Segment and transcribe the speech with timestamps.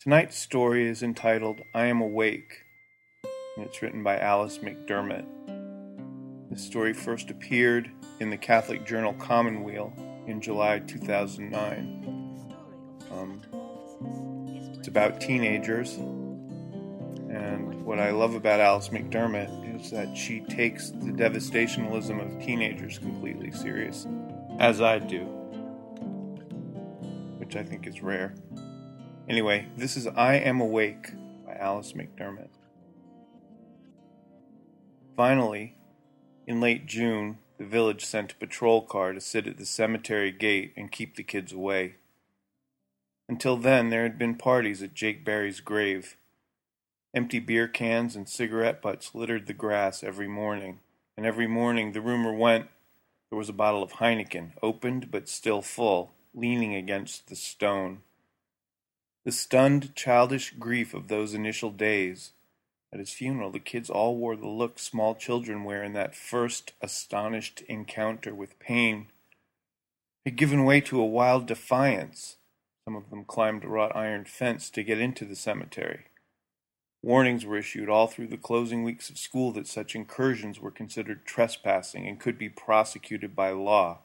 [0.00, 2.64] Tonight's story is entitled I Am Awake,
[3.54, 5.26] and it's written by Alice McDermott.
[6.48, 9.92] This story first appeared in the Catholic journal Commonweal
[10.26, 12.46] in July 2009.
[13.12, 13.42] Um,
[14.78, 15.96] it's about teenagers,
[17.28, 22.98] and what I love about Alice McDermott is that she takes the devastationalism of teenagers
[22.98, 24.06] completely serious,
[24.60, 25.24] as I do,
[27.36, 28.34] which I think is rare.
[29.30, 31.12] Anyway, this is I Am Awake
[31.46, 32.48] by Alice McDermott.
[35.16, 35.76] Finally,
[36.48, 40.72] in late June, the village sent a patrol car to sit at the cemetery gate
[40.76, 41.94] and keep the kids away.
[43.28, 46.16] Until then, there had been parties at Jake Barry's grave.
[47.14, 50.80] Empty beer cans and cigarette butts littered the grass every morning,
[51.16, 52.66] and every morning, the rumor went,
[53.30, 58.02] there was a bottle of Heineken, opened but still full, leaning against the stone.
[59.24, 62.32] The stunned, childish grief of those initial days.
[62.92, 66.72] At his funeral, the kids all wore the look small children wear in that first
[66.80, 69.08] astonished encounter with pain.
[70.24, 72.36] Had given way to a wild defiance.
[72.84, 76.06] Some of them climbed a wrought iron fence to get into the cemetery.
[77.02, 81.24] Warnings were issued all through the closing weeks of school that such incursions were considered
[81.24, 83.98] trespassing and could be prosecuted by law.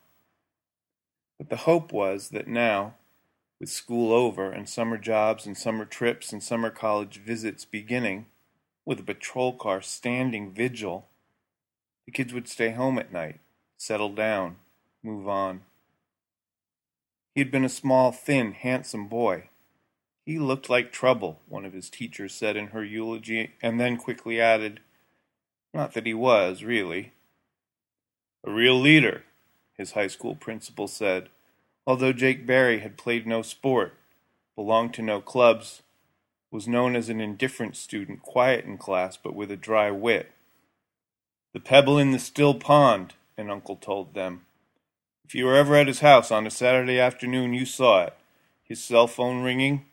[1.38, 2.95] But the hope was that now,
[3.66, 8.28] with school over and summer jobs and summer trips and summer college visits beginning,
[8.86, 11.08] with a patrol car standing vigil,
[12.06, 13.40] the kids would stay home at night,
[13.76, 14.58] settle down,
[15.02, 15.62] move on.
[17.34, 19.50] He had been a small, thin, handsome boy.
[20.28, 24.40] He looked like trouble, one of his teachers said in her eulogy, and then quickly
[24.40, 24.80] added,
[25.74, 27.14] Not that he was, really.
[28.46, 29.24] A real leader,
[29.76, 31.30] his high school principal said,
[31.88, 33.94] Although Jake Barry had played no sport,
[34.55, 35.83] belonged to no clubs,
[36.52, 40.31] was known as an indifferent student, quiet in class but with a dry wit.
[41.53, 44.45] The pebble in the still pond, an uncle told them.
[45.25, 48.13] If you were ever at his house on a Saturday afternoon, you saw it.
[48.63, 49.85] His cell phone ringing,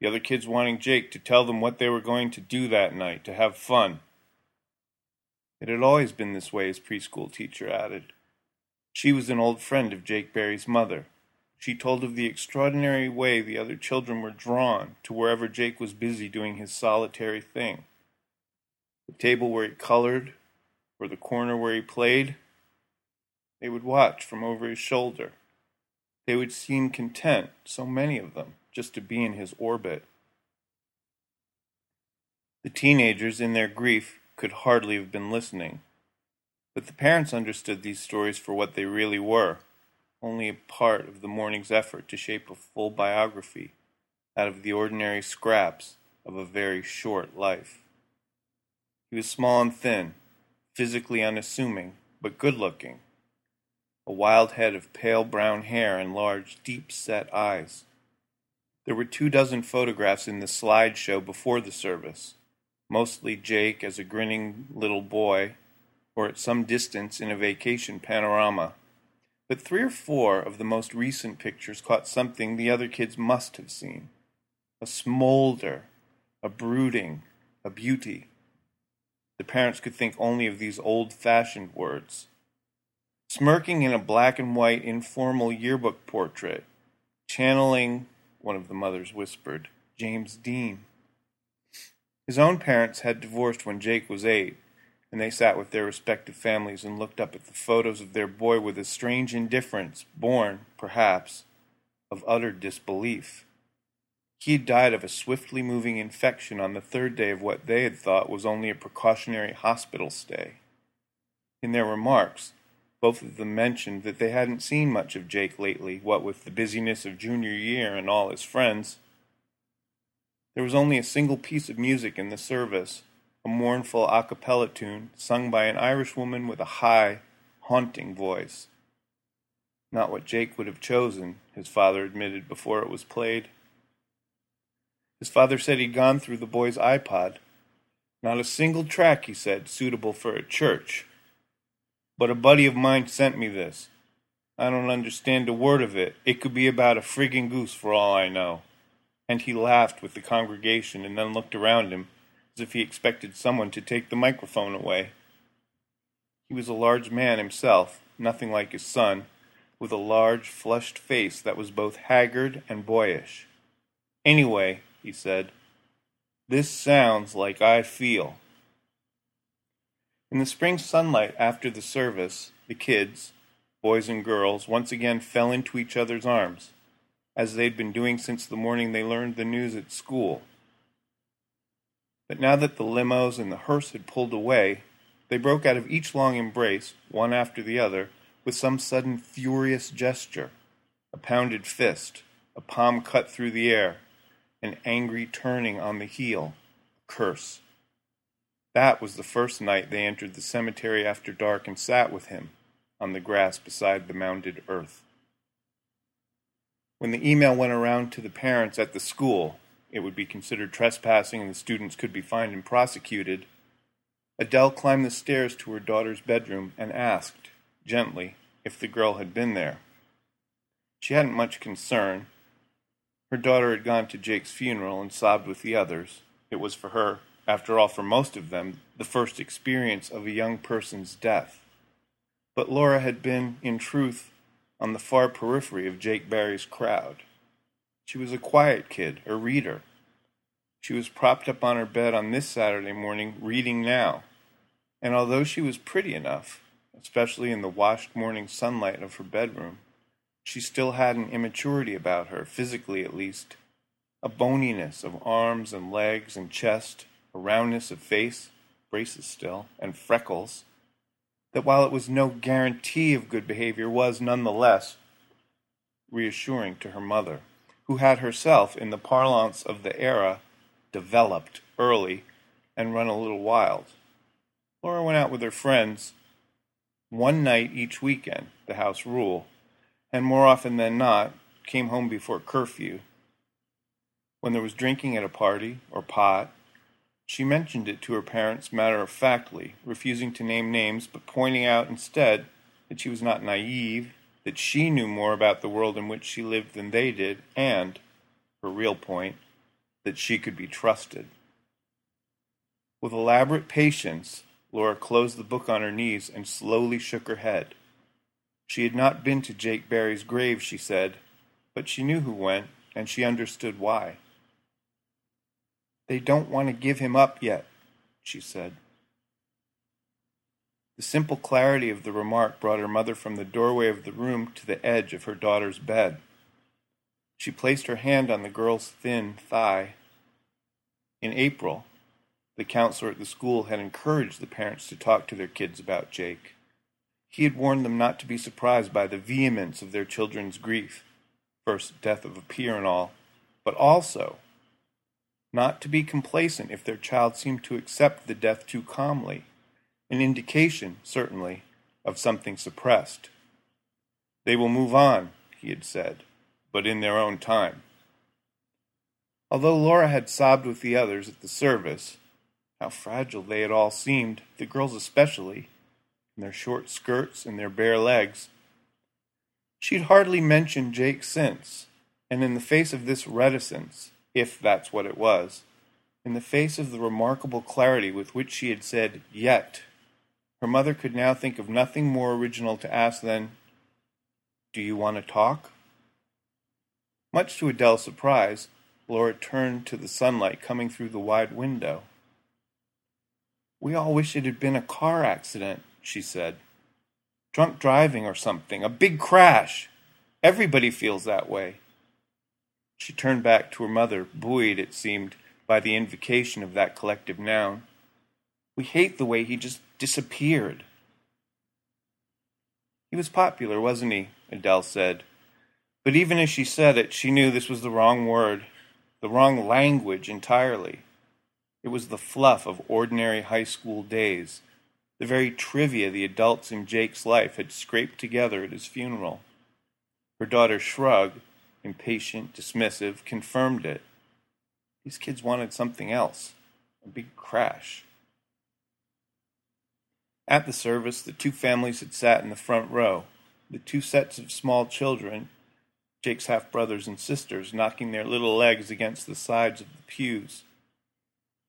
[0.00, 2.94] the other kids wanting Jake to tell them what they were going to do that
[2.94, 4.00] night, to have fun.
[5.60, 8.12] It had always been this way, his preschool teacher added.
[8.92, 11.06] She was an old friend of Jake Barry's mother.
[11.62, 15.92] She told of the extraordinary way the other children were drawn to wherever Jake was
[15.92, 17.84] busy doing his solitary thing.
[19.06, 20.32] The table where he colored,
[20.98, 22.34] or the corner where he played,
[23.60, 25.34] they would watch from over his shoulder.
[26.26, 30.02] They would seem content, so many of them, just to be in his orbit.
[32.64, 35.78] The teenagers, in their grief, could hardly have been listening.
[36.74, 39.58] But the parents understood these stories for what they really were
[40.22, 43.72] only a part of the morning's effort to shape a full biography
[44.36, 47.80] out of the ordinary scraps of a very short life.
[49.10, 50.14] He was small and thin,
[50.74, 53.00] physically unassuming, but good looking.
[54.06, 57.84] A wild head of pale brown hair and large, deep set eyes.
[58.84, 62.34] There were two dozen photographs in the slideshow before the service,
[62.88, 65.54] mostly Jake as a grinning little boy,
[66.16, 68.74] or at some distance in a vacation panorama
[69.52, 73.58] but three or four of the most recent pictures caught something the other kids must
[73.58, 74.08] have seen
[74.80, 75.82] a smolder,
[76.42, 77.20] a brooding,
[77.62, 78.28] a beauty.
[79.36, 82.28] The parents could think only of these old fashioned words.
[83.28, 86.64] Smirking in a black and white informal yearbook portrait,
[87.28, 88.06] channeling,
[88.40, 90.86] one of the mothers whispered, James Dean.
[92.26, 94.56] His own parents had divorced when Jake was eight,
[95.12, 98.26] and they sat with their respective families and looked up at the photos of their
[98.26, 101.44] boy with a strange indifference, born, perhaps,
[102.10, 103.44] of utter disbelief.
[104.40, 107.84] He had died of a swiftly moving infection on the third day of what they
[107.84, 110.54] had thought was only a precautionary hospital stay.
[111.62, 112.54] In their remarks,
[113.00, 116.50] both of them mentioned that they hadn't seen much of Jake lately, what with the
[116.50, 118.96] busyness of junior year and all his friends.
[120.54, 123.02] There was only a single piece of music in the service,
[123.44, 127.20] a mournful a cappella tune sung by an Irish woman with a high,
[127.62, 128.68] haunting voice.
[129.90, 133.48] Not what Jake would have chosen, his father admitted before it was played.
[135.18, 137.36] His father said he'd gone through the boy's iPod.
[138.22, 141.06] Not a single track, he said, suitable for a church.
[142.16, 143.88] But a buddy of mine sent me this.
[144.56, 146.14] I don't understand a word of it.
[146.24, 148.62] It could be about a friggin' goose for all I know.
[149.28, 152.08] And he laughed with the congregation and then looked around him
[152.56, 155.10] as if he expected someone to take the microphone away.
[156.48, 159.26] He was a large man himself, nothing like his son,
[159.78, 163.46] with a large, flushed face that was both haggard and boyish.
[164.24, 165.50] Anyway, he said.
[166.48, 168.36] This sounds like I feel.
[170.30, 173.32] In the spring sunlight after the service, the kids,
[173.82, 176.70] boys and girls, once again fell into each other's arms,
[177.36, 180.42] as they'd been doing since the morning they learned the news at school.
[182.32, 184.84] But now that the limos and the hearse had pulled away,
[185.28, 188.08] they broke out of each long embrace, one after the other,
[188.42, 190.48] with some sudden furious gesture
[191.12, 192.22] a pounded fist,
[192.56, 193.98] a palm cut through the air,
[194.62, 196.54] an angry turning on the heel,
[197.06, 197.60] a curse.
[198.72, 202.48] That was the first night they entered the cemetery after dark and sat with him
[202.98, 205.02] on the grass beside the mounded earth.
[206.98, 209.58] When the email went around to the parents at the school,
[209.92, 213.44] it would be considered trespassing and the students could be fined and prosecuted.
[214.38, 217.50] Adele climbed the stairs to her daughter's bedroom and asked,
[217.86, 218.34] gently,
[218.64, 219.78] if the girl had been there.
[221.00, 222.26] She hadn't much concern.
[223.30, 226.22] Her daughter had gone to Jake's funeral and sobbed with the others.
[226.50, 230.30] It was for her, after all, for most of them, the first experience of a
[230.30, 231.60] young person's death.
[232.54, 234.30] But Laura had been, in truth,
[234.80, 237.22] on the far periphery of Jake Barry's crowd.
[238.04, 239.82] She was a quiet kid, a reader.
[240.80, 244.24] She was propped up on her bed on this Saturday morning, reading now.
[245.00, 246.60] And although she was pretty enough,
[247.00, 249.78] especially in the washed morning sunlight of her bedroom,
[250.44, 253.56] she still had an immaturity about her, physically at least,
[254.22, 258.50] a boniness of arms and legs and chest, a roundness of face,
[258.90, 260.64] braces still, and freckles,
[261.52, 264.96] that while it was no guarantee of good behavior, was none the less
[266.10, 267.40] reassuring to her mother,
[267.86, 270.40] who had herself, in the parlance of the era,
[270.92, 272.24] developed early
[272.76, 273.86] and run a little wild.
[274.82, 276.12] Laura went out with her friends
[277.10, 279.46] one night each weekend, the house rule,
[280.12, 281.32] and more often than not
[281.66, 283.00] came home before curfew.
[284.40, 286.50] When there was drinking at a party, or pot,
[287.26, 291.64] she mentioned it to her parents matter of factly, refusing to name names, but pointing
[291.64, 292.46] out instead
[292.88, 294.12] that she was not naive,
[294.44, 297.98] that she knew more about the world in which she lived than they did, and,
[298.62, 299.36] her real point,
[300.04, 301.26] that she could be trusted.
[303.00, 304.42] With elaborate patience,
[304.72, 307.74] Laura closed the book on her knees and slowly shook her head.
[308.66, 311.16] She had not been to Jake Barry's grave, she said,
[311.74, 314.16] but she knew who went, and she understood why.
[316.08, 317.66] They don't want to give him up yet,
[318.22, 318.76] she said.
[321.02, 324.52] The simple clarity of the remark brought her mother from the doorway of the room
[324.54, 326.18] to the edge of her daughter's bed.
[327.36, 329.94] She placed her hand on the girl's thin thigh.
[331.20, 331.86] In April,
[332.56, 336.12] the counselor at the school had encouraged the parents to talk to their kids about
[336.12, 336.54] Jake.
[337.28, 341.02] He had warned them not to be surprised by the vehemence of their children's grief,
[341.66, 343.10] first death of a peer and all,
[343.64, 344.36] but also
[345.52, 349.42] not to be complacent if their child seemed to accept the death too calmly,
[350.12, 351.62] an indication, certainly,
[352.04, 353.30] of something suppressed.
[354.44, 356.18] They will move on, he had said,
[356.70, 357.82] but in their own time.
[359.50, 362.18] Although Laura had sobbed with the others at the service,
[362.78, 365.70] how fragile they had all seemed, the girls especially,
[366.36, 368.50] in their short skirts and their bare legs.
[369.78, 371.86] She'd hardly mentioned Jake since,
[372.30, 375.62] and in the face of this reticence, if that's what it was,
[376.22, 379.82] in the face of the remarkable clarity with which she had said, yet,
[380.62, 383.50] her mother could now think of nothing more original to ask than,
[384.72, 385.72] Do you want to talk?
[387.32, 388.68] Much to Adele's surprise,
[389.08, 392.04] Laura turned to the sunlight coming through the wide window.
[393.80, 396.58] We all wish it had been a car accident, she said.
[397.52, 399.90] Drunk driving or something, a big crash.
[400.44, 401.78] Everybody feels that way.
[402.98, 405.34] She turned back to her mother, buoyed, it seemed,
[405.66, 407.82] by the invocation of that collective noun.
[408.76, 410.84] We hate the way he just disappeared.
[413.10, 414.28] He was popular, wasn't he?
[414.50, 415.22] Adele said.
[416.04, 418.64] But even as she said it, she knew this was the wrong word,
[419.20, 421.00] the wrong language entirely.
[421.84, 424.62] It was the fluff of ordinary high school days,
[425.18, 429.40] the very trivia the adults in Jake's life had scraped together at his funeral.
[430.40, 431.40] Her daughter shrugged,
[431.84, 434.00] impatient, dismissive, confirmed it.
[435.04, 436.52] These kids wanted something else
[437.04, 438.04] a big crash.
[440.48, 443.24] At the service, the two families had sat in the front row,
[443.70, 445.48] the two sets of small children,
[446.22, 450.62] Jake's half brothers and sisters, knocking their little legs against the sides of the pews.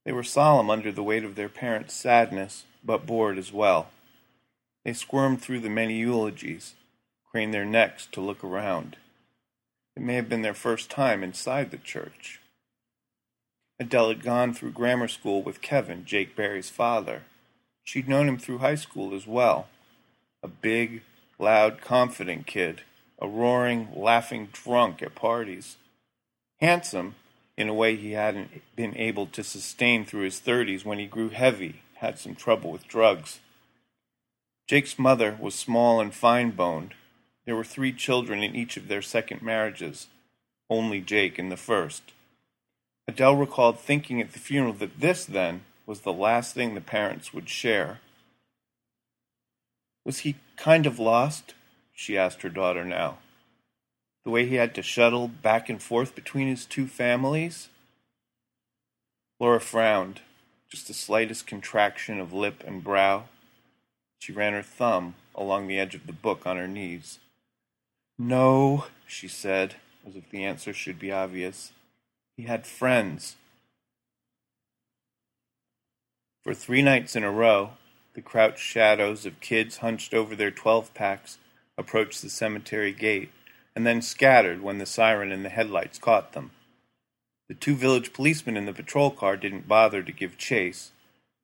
[0.05, 3.89] They were solemn under the weight of their parents' sadness, but bored as well.
[4.83, 6.73] They squirmed through the many eulogies,
[7.31, 8.97] craned their necks to look around.
[9.95, 12.41] It may have been their first time inside the church.
[13.79, 17.23] Adele had gone through grammar school with Kevin, Jake Barry's father.
[17.83, 19.67] She'd known him through high school as well.
[20.41, 21.01] A big,
[21.37, 22.81] loud, confident kid,
[23.19, 25.77] a roaring, laughing drunk at parties.
[26.59, 27.15] Handsome,
[27.57, 31.29] in a way he hadn't been able to sustain through his thirties when he grew
[31.29, 33.39] heavy, had some trouble with drugs.
[34.67, 36.93] Jake's mother was small and fine boned.
[37.45, 40.07] There were three children in each of their second marriages,
[40.69, 42.01] only Jake in the first.
[43.07, 47.33] Adele recalled thinking at the funeral that this, then, was the last thing the parents
[47.33, 47.99] would share.
[50.05, 51.53] Was he kind of lost?
[51.93, 53.19] she asked her daughter now.
[54.23, 57.69] The way he had to shuttle back and forth between his two families?
[59.39, 60.21] Laura frowned,
[60.69, 63.25] just the slightest contraction of lip and brow.
[64.19, 67.19] She ran her thumb along the edge of the book on her knees.
[68.17, 69.75] No, she said,
[70.07, 71.73] as if the answer should be obvious.
[72.37, 73.35] He had friends.
[76.43, 77.71] For three nights in a row,
[78.15, 81.37] the crouched shadows of kids hunched over their twelve packs
[81.77, 83.31] approached the cemetery gate
[83.75, 86.51] and then scattered when the siren in the headlights caught them.
[87.47, 90.91] The two village policemen in the patrol car didn't bother to give chase.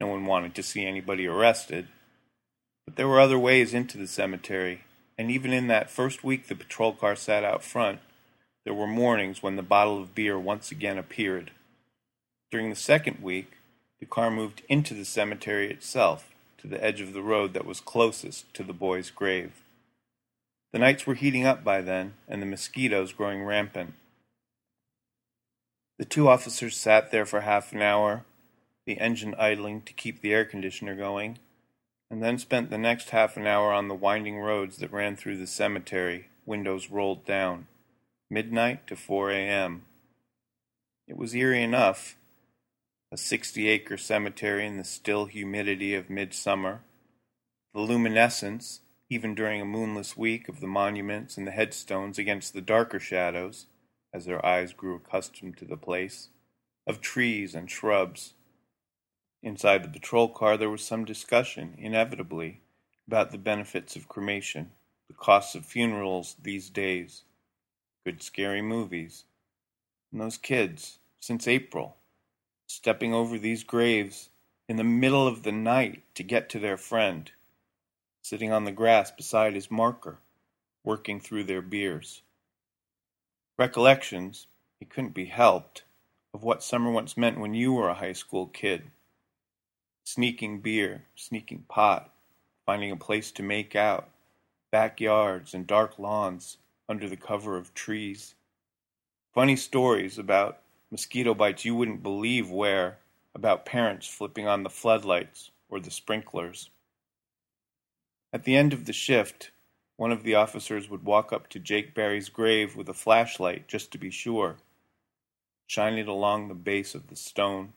[0.01, 1.87] No one wanted to see anybody arrested.
[2.85, 4.81] But there were other ways into the cemetery,
[5.17, 7.99] and even in that first week the patrol car sat out front,
[8.65, 11.51] there were mornings when the bottle of beer once again appeared.
[12.51, 13.53] During the second week,
[13.99, 17.81] the car moved into the cemetery itself, to the edge of the road that was
[17.81, 19.63] closest to the boy's grave.
[20.71, 23.93] The nights were heating up by then, and the mosquitoes growing rampant.
[25.97, 28.23] The two officers sat there for half an hour,
[28.85, 31.39] the engine idling to keep the air conditioner going,
[32.09, 35.37] and then spent the next half an hour on the winding roads that ran through
[35.37, 37.67] the cemetery, windows rolled down,
[38.29, 39.83] midnight to 4 a.m.
[41.07, 42.15] It was eerie enough,
[43.11, 46.81] a 60 acre cemetery in the still humidity of midsummer.
[47.73, 52.61] The luminescence, even during a moonless week, of the monuments and the headstones against the
[52.61, 53.65] darker shadows,
[54.13, 56.29] as their eyes grew accustomed to the place,
[56.85, 58.33] of trees and shrubs.
[59.41, 62.61] Inside the patrol car, there was some discussion, inevitably,
[63.07, 64.71] about the benefits of cremation,
[65.07, 67.23] the costs of funerals these days,
[68.05, 69.25] good scary movies.
[70.11, 71.95] And those kids, since April,
[72.69, 74.29] stepping over these graves
[74.67, 77.31] in the middle of the night to get to their friend,
[78.21, 80.19] sitting on the grass beside his marker,
[80.83, 82.21] working through their beers.
[83.57, 84.45] Recollections,
[84.79, 85.83] it couldn't be helped,
[86.31, 88.83] of what summer once meant when you were a high school kid.
[90.03, 92.13] Sneaking beer, sneaking pot,
[92.67, 94.09] finding a place to make out,
[94.71, 96.57] backyards and dark lawns
[96.88, 98.35] under the cover of trees.
[99.33, 100.59] Funny stories about
[100.91, 102.98] Mosquito bites you wouldn't believe where,
[103.36, 106.69] about parents flipping on the floodlights or the sprinklers.
[108.34, 109.51] At the end of the shift,
[109.98, 113.91] one of the officers would walk up to Jake Barry's grave with a flashlight just
[113.91, 114.58] to be sure,
[115.67, 117.74] shine it along the base of the stone.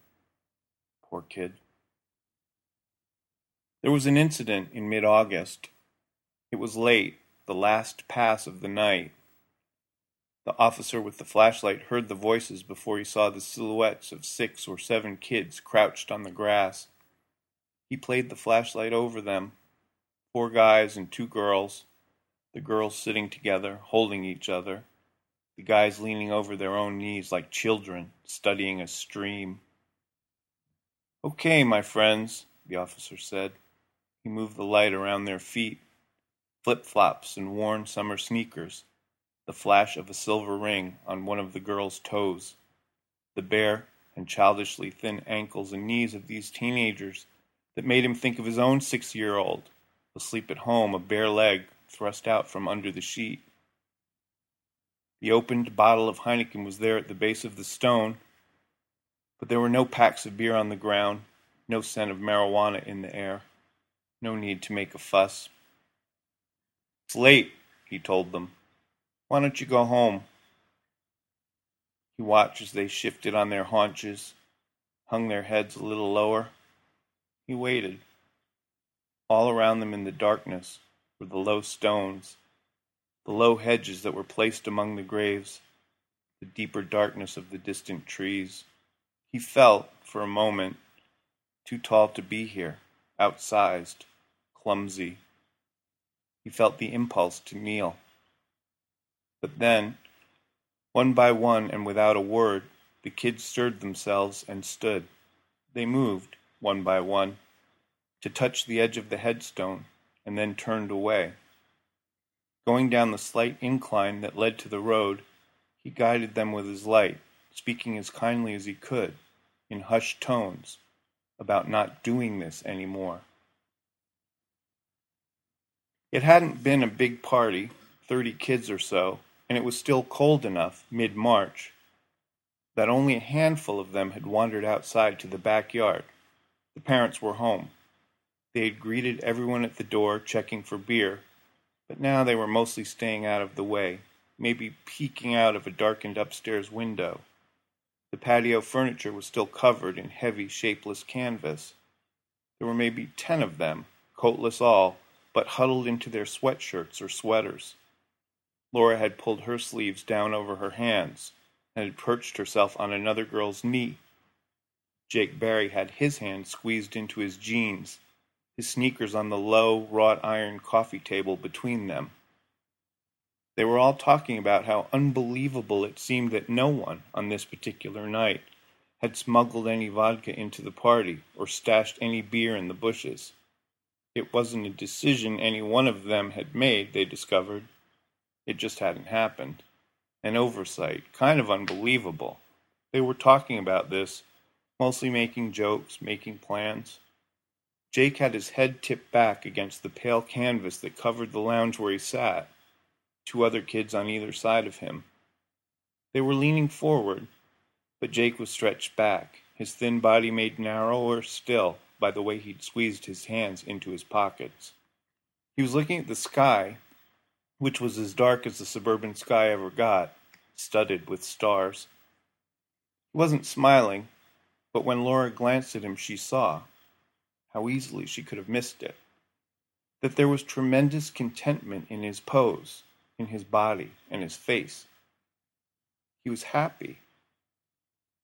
[1.05, 1.55] Poor kid.
[3.83, 5.69] There was an incident in mid August.
[6.53, 9.11] It was late, the last pass of the night.
[10.45, 14.67] The officer with the flashlight heard the voices before he saw the silhouettes of six
[14.67, 16.89] or seven kids crouched on the grass.
[17.89, 19.53] He played the flashlight over them
[20.33, 21.85] four guys and two girls,
[22.55, 24.85] the girls sitting together, holding each other,
[25.57, 29.61] the guys leaning over their own knees like children, studying a stream.
[31.23, 33.53] Okay, my friends, the officer said.
[34.25, 35.81] He moved the light around their feet,
[36.65, 38.85] flip flops and worn summer sneakers
[39.53, 42.55] the flash of a silver ring on one of the girl's toes.
[43.35, 43.85] The bare
[44.17, 47.27] and childishly thin ankles and knees of these teenagers
[47.77, 49.65] that made him think of his own six year old,
[50.17, 53.41] asleep at home, a bare leg thrust out from under the sheet.
[55.21, 58.17] The opened bottle of Heineken was there at the base of the stone,
[59.39, 61.21] but there were no packs of beer on the ground,
[61.69, 63.43] no scent of marijuana in the air.
[64.23, 65.51] No need to make a fuss.
[67.05, 67.53] It's late,
[67.85, 68.53] he told them.
[69.33, 70.25] Why don't you go home?
[72.19, 74.35] He watched as they shifted on their haunches,
[75.07, 76.49] hung their heads a little lower.
[77.47, 78.01] He waited.
[79.31, 80.81] All around them in the darkness
[81.19, 82.37] were the low stones,
[83.25, 85.63] the low hedges that were placed among the graves,
[86.41, 88.65] the deeper darkness of the distant trees.
[89.33, 90.77] He felt, for a moment,
[91.65, 92.81] too tall to be here,
[93.19, 94.05] outsized,
[94.63, 95.17] clumsy.
[96.45, 97.97] He felt the impulse to kneel.
[99.43, 99.99] But then,
[100.93, 102.63] one by one and without a word,
[103.03, 105.09] the kids stirred themselves and stood.
[105.75, 107.39] They moved, one by one,
[108.23, 109.87] to touch the edge of the headstone,
[110.25, 111.33] and then turned away.
[112.65, 115.23] Going down the slight incline that led to the road,
[115.83, 117.19] he guided them with his light,
[117.53, 119.15] speaking as kindly as he could,
[119.69, 120.79] in hushed tones,
[121.41, 123.23] about not doing this any more.
[126.13, 127.71] It hadn't been a big party,
[128.07, 129.19] thirty kids or so,
[129.53, 131.75] and it was still cold enough, mid March,
[132.75, 136.05] that only a handful of them had wandered outside to the backyard.
[136.75, 137.69] The parents were home.
[138.55, 141.21] They had greeted everyone at the door, checking for beer,
[141.87, 143.99] but now they were mostly staying out of the way,
[144.39, 147.21] maybe peeking out of a darkened upstairs window.
[148.11, 151.75] The patio furniture was still covered in heavy, shapeless canvas.
[152.59, 153.85] There were maybe ten of them,
[154.17, 154.97] coatless all,
[155.35, 157.75] but huddled into their sweatshirts or sweaters.
[158.73, 161.33] Laura had pulled her sleeves down over her hands
[161.77, 163.99] and had perched herself on another girl's knee.
[165.11, 167.99] Jake Barry had his hand squeezed into his jeans,
[168.57, 172.11] his sneakers on the low, wrought iron coffee table between them.
[173.57, 178.09] They were all talking about how unbelievable it seemed that no one, on this particular
[178.09, 178.41] night,
[179.03, 183.33] had smuggled any vodka into the party or stashed any beer in the bushes.
[184.15, 187.69] It wasn't a decision any one of them had made, they discovered.
[188.47, 189.63] It just hadn't happened.
[190.23, 192.41] An oversight, kind of unbelievable.
[192.93, 194.23] They were talking about this,
[194.79, 196.99] mostly making jokes, making plans.
[197.93, 201.93] Jake had his head tipped back against the pale canvas that covered the lounge where
[201.93, 202.49] he sat
[203.25, 205.05] two other kids on either side of him.
[206.13, 207.27] They were leaning forward,
[208.01, 212.63] but Jake was stretched back, his thin body made narrower still by the way he'd
[212.63, 214.73] squeezed his hands into his pockets.
[215.57, 216.79] He was looking at the sky,
[217.63, 220.13] which was as dark as the suburban sky ever got,
[220.57, 221.87] studded with stars.
[223.13, 224.09] He wasn't smiling,
[224.73, 226.63] but when Laura glanced at him, she saw
[227.53, 228.97] how easily she could have missed it
[230.01, 232.83] that there was tremendous contentment in his pose
[233.17, 234.87] in his body and his face.
[236.25, 236.99] He was happy.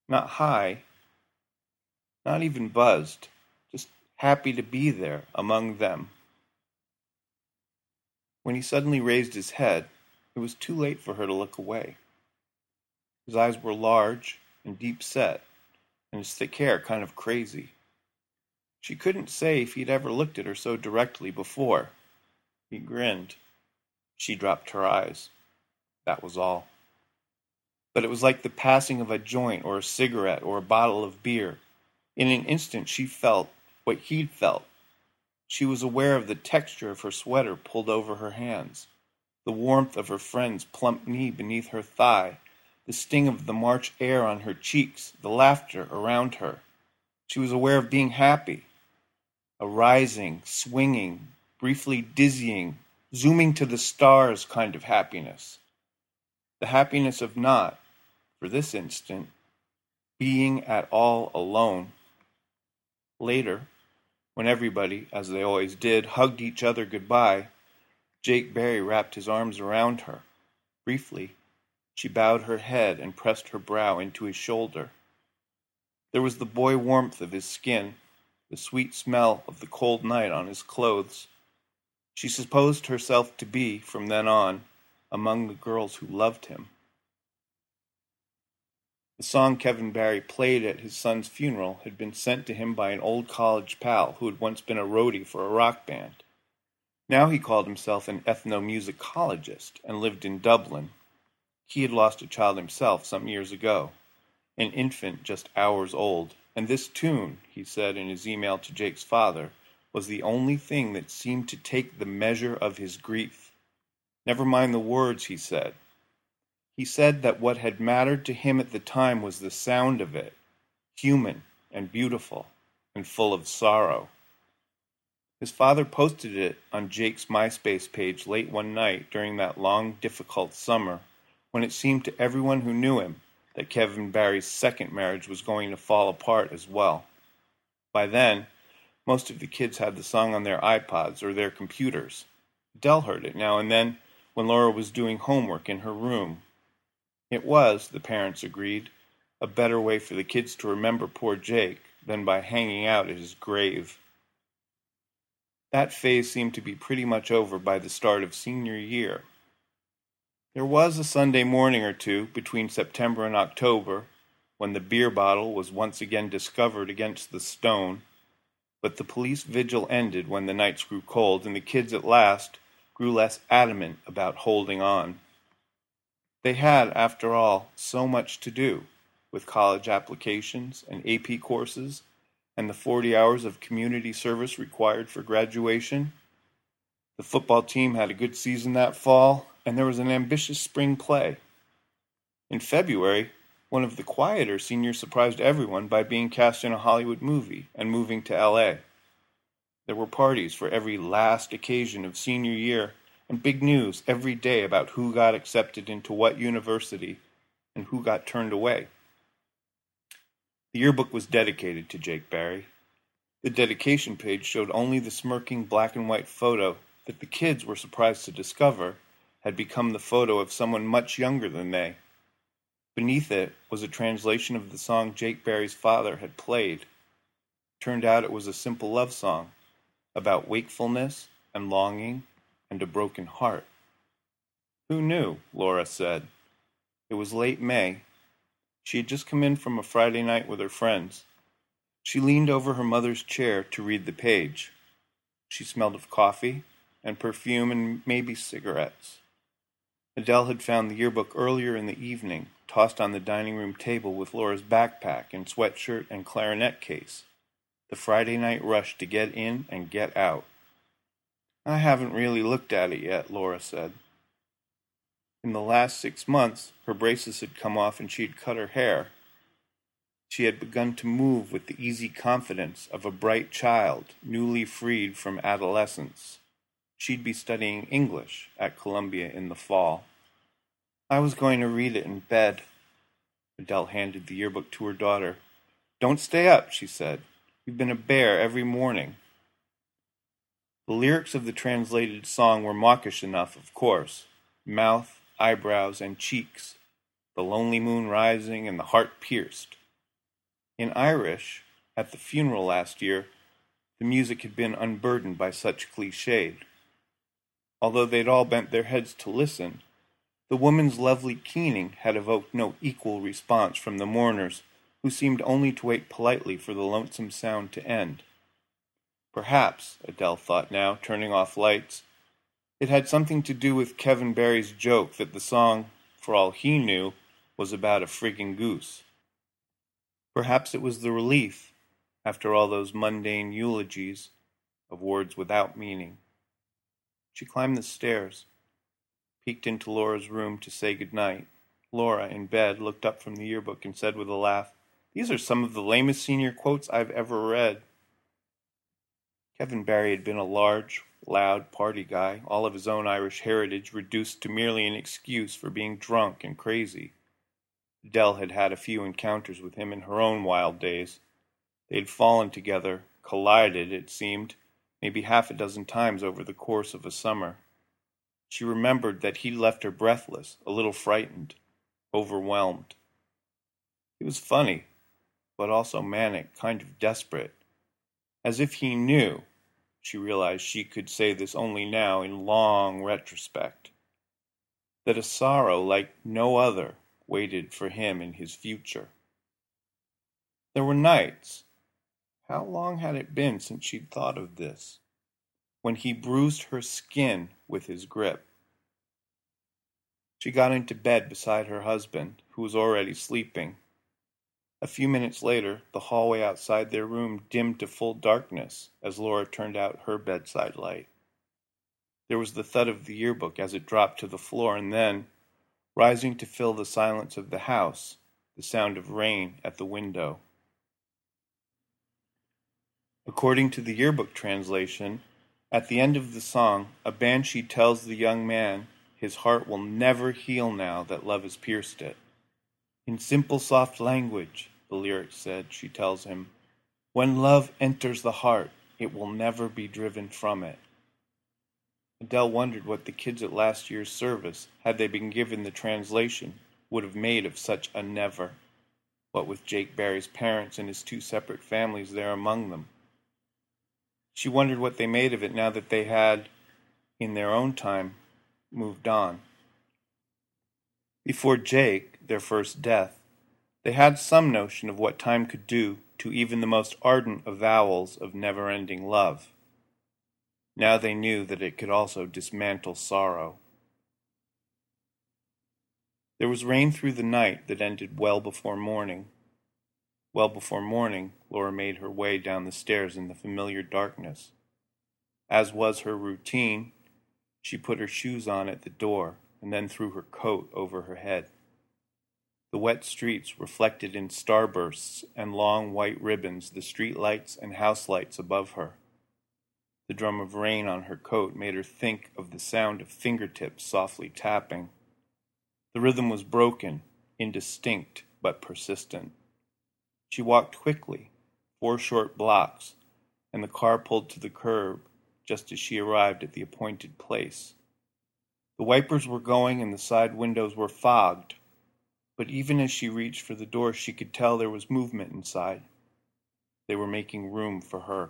[0.09, 0.79] Not high,
[2.25, 3.29] not even buzzed,
[3.71, 6.09] just happy to be there among them.
[8.49, 9.89] When he suddenly raised his head,
[10.35, 11.97] it was too late for her to look away.
[13.27, 15.43] His eyes were large and deep set,
[16.11, 17.73] and his thick hair kind of crazy.
[18.81, 21.91] She couldn't say if he'd ever looked at her so directly before.
[22.71, 23.35] He grinned.
[24.17, 25.29] She dropped her eyes.
[26.07, 26.65] That was all.
[27.93, 31.03] But it was like the passing of a joint or a cigarette or a bottle
[31.03, 31.59] of beer.
[32.17, 33.51] In an instant she felt
[33.83, 34.65] what he'd felt.
[35.49, 38.85] She was aware of the texture of her sweater pulled over her hands,
[39.45, 42.37] the warmth of her friend's plump knee beneath her thigh,
[42.85, 46.59] the sting of the March air on her cheeks, the laughter around her.
[47.25, 48.65] She was aware of being happy,
[49.59, 52.77] a rising, swinging, briefly dizzying,
[53.15, 55.57] zooming to the stars kind of happiness.
[56.59, 57.79] The happiness of not,
[58.39, 59.29] for this instant,
[60.19, 61.91] being at all alone.
[63.19, 63.61] Later,
[64.39, 67.49] when everybody, as they always did, hugged each other goodbye,
[68.23, 70.21] Jake Barry wrapped his arms around her.
[70.85, 71.35] Briefly,
[71.93, 74.91] she bowed her head and pressed her brow into his shoulder.
[76.13, 77.95] There was the boy warmth of his skin,
[78.49, 81.27] the sweet smell of the cold night on his clothes,
[82.15, 84.63] she supposed herself to be, from then on,
[85.11, 86.69] among the girls who loved him.
[89.19, 92.91] The song Kevin Barry played at his son's funeral had been sent to him by
[92.91, 96.23] an old college pal who had once been a roadie for a rock band.
[97.09, 100.91] Now he called himself an ethnomusicologist and lived in Dublin.
[101.67, 103.91] He had lost a child himself some years ago,
[104.57, 109.03] an infant just hours old, and this tune, he said in his email to Jake's
[109.03, 109.51] father,
[109.91, 113.51] was the only thing that seemed to take the measure of his grief.
[114.25, 115.73] Never mind the words, he said.
[116.79, 120.15] He said that what had mattered to him at the time was the sound of
[120.15, 120.33] it,
[120.95, 122.47] human and beautiful
[122.95, 124.07] and full of sorrow.
[125.41, 130.53] His father posted it on Jake's MySpace page late one night during that long, difficult
[130.53, 131.01] summer
[131.51, 133.19] when it seemed to everyone who knew him
[133.55, 137.03] that Kevin Barry's second marriage was going to fall apart as well.
[137.91, 138.47] By then,
[139.05, 142.23] most of the kids had the song on their iPods or their computers.
[142.79, 143.97] Dell heard it now and then
[144.33, 146.41] when Laura was doing homework in her room.
[147.31, 148.89] It was, the parents agreed,
[149.39, 153.17] a better way for the kids to remember poor Jake than by hanging out at
[153.17, 153.99] his grave.
[155.71, 159.23] That phase seemed to be pretty much over by the start of senior year.
[160.55, 164.05] There was a Sunday morning or two between September and October
[164.57, 168.01] when the beer bottle was once again discovered against the stone,
[168.81, 172.57] but the police vigil ended when the nights grew cold, and the kids at last
[172.95, 175.19] grew less adamant about holding on.
[176.43, 178.85] They had, after all, so much to do,
[179.31, 182.03] with college applications and AP courses
[182.55, 186.13] and the 40 hours of community service required for graduation.
[187.17, 190.95] The football team had a good season that fall, and there was an ambitious spring
[190.95, 191.37] play.
[192.49, 193.31] In February,
[193.69, 197.91] one of the quieter seniors surprised everyone by being cast in a Hollywood movie and
[197.91, 198.75] moving to LA.
[199.85, 202.93] There were parties for every last occasion of senior year
[203.29, 207.19] and big news every day about who got accepted into what university
[207.75, 208.87] and who got turned away.
[210.73, 212.65] The yearbook was dedicated to Jake Barry.
[213.43, 217.75] The dedication page showed only the smirking black and white photo that the kids were
[217.75, 218.95] surprised to discover
[219.41, 221.95] had become the photo of someone much younger than they.
[222.95, 226.85] Beneath it was a translation of the song Jake Barry's father had played.
[227.79, 229.51] Turned out it was a simple love song
[230.15, 232.23] about wakefulness and longing
[232.69, 233.65] and a broken heart.
[234.89, 235.37] Who knew?
[235.53, 236.27] Laura said.
[237.09, 238.01] It was late May.
[238.83, 241.23] She had just come in from a Friday night with her friends.
[242.03, 244.71] She leaned over her mother's chair to read the page.
[245.47, 246.63] She smelled of coffee
[247.03, 249.19] and perfume and maybe cigarettes.
[250.17, 254.13] Adele had found the yearbook earlier in the evening, tossed on the dining room table
[254.13, 257.23] with Laura's backpack and sweatshirt and clarinet case.
[257.89, 260.45] The Friday night rush to get in and get out.
[261.65, 263.93] I haven't really looked at it yet, Laura said.
[265.43, 268.67] In the last six months, her braces had come off and she had cut her
[268.67, 269.07] hair.
[270.27, 275.17] She had begun to move with the easy confidence of a bright child newly freed
[275.17, 276.39] from adolescence.
[276.97, 280.03] She'd be studying English at Columbia in the fall.
[281.09, 282.61] I was going to read it in bed.
[283.57, 285.37] Adele handed the yearbook to her daughter.
[285.99, 287.21] Don't stay up, she said.
[287.65, 289.15] You've been a bear every morning.
[290.89, 294.25] The lyrics of the translated song were mawkish enough, of course
[294.65, 296.79] mouth, eyebrows, and cheeks,
[297.35, 299.77] the lonely moon rising, and the heart pierced.
[300.79, 301.63] In Irish,
[301.95, 303.27] at the funeral last year,
[303.99, 306.63] the music had been unburdened by such cliched.
[307.83, 309.83] Although they'd all bent their heads to listen,
[310.49, 314.63] the woman's lovely keening had evoked no equal response from the mourners,
[315.03, 318.23] who seemed only to wait politely for the lonesome sound to end.
[319.33, 322.03] Perhaps, Adele thought now, turning off lights,
[322.79, 325.89] it had something to do with Kevin Barry's joke that the song,
[326.19, 327.13] for all he knew,
[327.57, 329.03] was about a frigging goose.
[330.33, 331.73] Perhaps it was the relief,
[332.25, 334.29] after all those mundane eulogies,
[334.89, 336.17] of words without meaning.
[337.33, 338.45] She climbed the stairs,
[339.45, 341.47] peeked into Laura's room to say good night.
[341.91, 344.71] Laura, in bed, looked up from the yearbook and said with a laugh,
[345.13, 347.81] These are some of the lamest senior quotes I've ever read.
[349.59, 353.91] Kevin Barry had been a large, loud party guy, all of his own Irish heritage
[353.91, 357.11] reduced to merely an excuse for being drunk and crazy.
[358.09, 361.19] Dell had had a few encounters with him in her own wild days.
[361.89, 364.55] They had fallen together, collided, it seemed,
[365.01, 367.57] maybe half a dozen times over the course of a summer.
[368.47, 371.55] She remembered that he'd left her breathless, a little frightened,
[372.13, 372.95] overwhelmed.
[374.19, 374.85] He was funny,
[375.57, 377.55] but also manic, kind of desperate,
[378.45, 379.43] as if he knew
[380.01, 383.91] she realized she could say this only now in long retrospect.
[385.05, 386.95] That a sorrow like no other
[387.27, 389.09] waited for him in his future.
[390.73, 391.63] There were nights
[392.49, 394.99] how long had it been since she'd thought of this?
[395.83, 398.47] When he bruised her skin with his grip.
[400.39, 403.77] She got into bed beside her husband, who was already sleeping,
[404.81, 409.45] a few minutes later, the hallway outside their room dimmed to full darkness as Laura
[409.45, 411.07] turned out her bedside light.
[412.29, 415.27] There was the thud of the yearbook as it dropped to the floor, and then,
[415.95, 418.17] rising to fill the silence of the house,
[418.55, 420.39] the sound of rain at the window.
[423.27, 425.21] According to the yearbook translation,
[425.71, 429.77] at the end of the song, a banshee tells the young man his heart will
[429.77, 432.15] never heal now that love has pierced it.
[433.09, 436.51] In simple, soft language, the lyric said, she tells him,
[437.11, 438.69] When love enters the heart,
[438.99, 440.77] it will never be driven from it.
[442.21, 446.59] Adele wondered what the kids at last year's service, had they been given the translation,
[446.91, 448.51] would have made of such a never,
[449.31, 452.89] what with Jake Barry's parents and his two separate families there among them.
[454.35, 456.47] She wondered what they made of it now that they had,
[457.19, 458.13] in their own time,
[458.71, 459.41] moved on.
[461.25, 463.19] Before Jake, their first death,
[463.83, 468.17] They had some notion of what time could do to even the most ardent avowals
[468.17, 469.53] of never-ending love.
[470.75, 473.57] Now they knew that it could also dismantle sorrow.
[476.39, 479.27] There was rain through the night that ended well before morning.
[480.33, 484.51] Well before morning, Laura made her way down the stairs in the familiar darkness.
[485.49, 486.91] As was her routine,
[487.61, 491.15] she put her shoes on at the door and then threw her coat over her
[491.15, 491.47] head.
[492.71, 498.07] The wet streets reflected in starbursts and long white ribbons the street lights and house
[498.07, 498.93] lights above her.
[500.07, 503.83] The drum of rain on her coat made her think of the sound of fingertips
[503.83, 504.89] softly tapping.
[505.93, 507.01] The rhythm was broken,
[507.39, 509.31] indistinct, but persistent.
[510.29, 511.31] She walked quickly,
[511.79, 512.93] four short blocks,
[513.51, 515.01] and the car pulled to the curb
[515.47, 517.73] just as she arrived at the appointed place.
[518.77, 521.55] The wipers were going and the side windows were fogged,
[522.39, 525.81] but even as she reached for the door she could tell there was movement inside.
[526.87, 528.29] They were making room for her.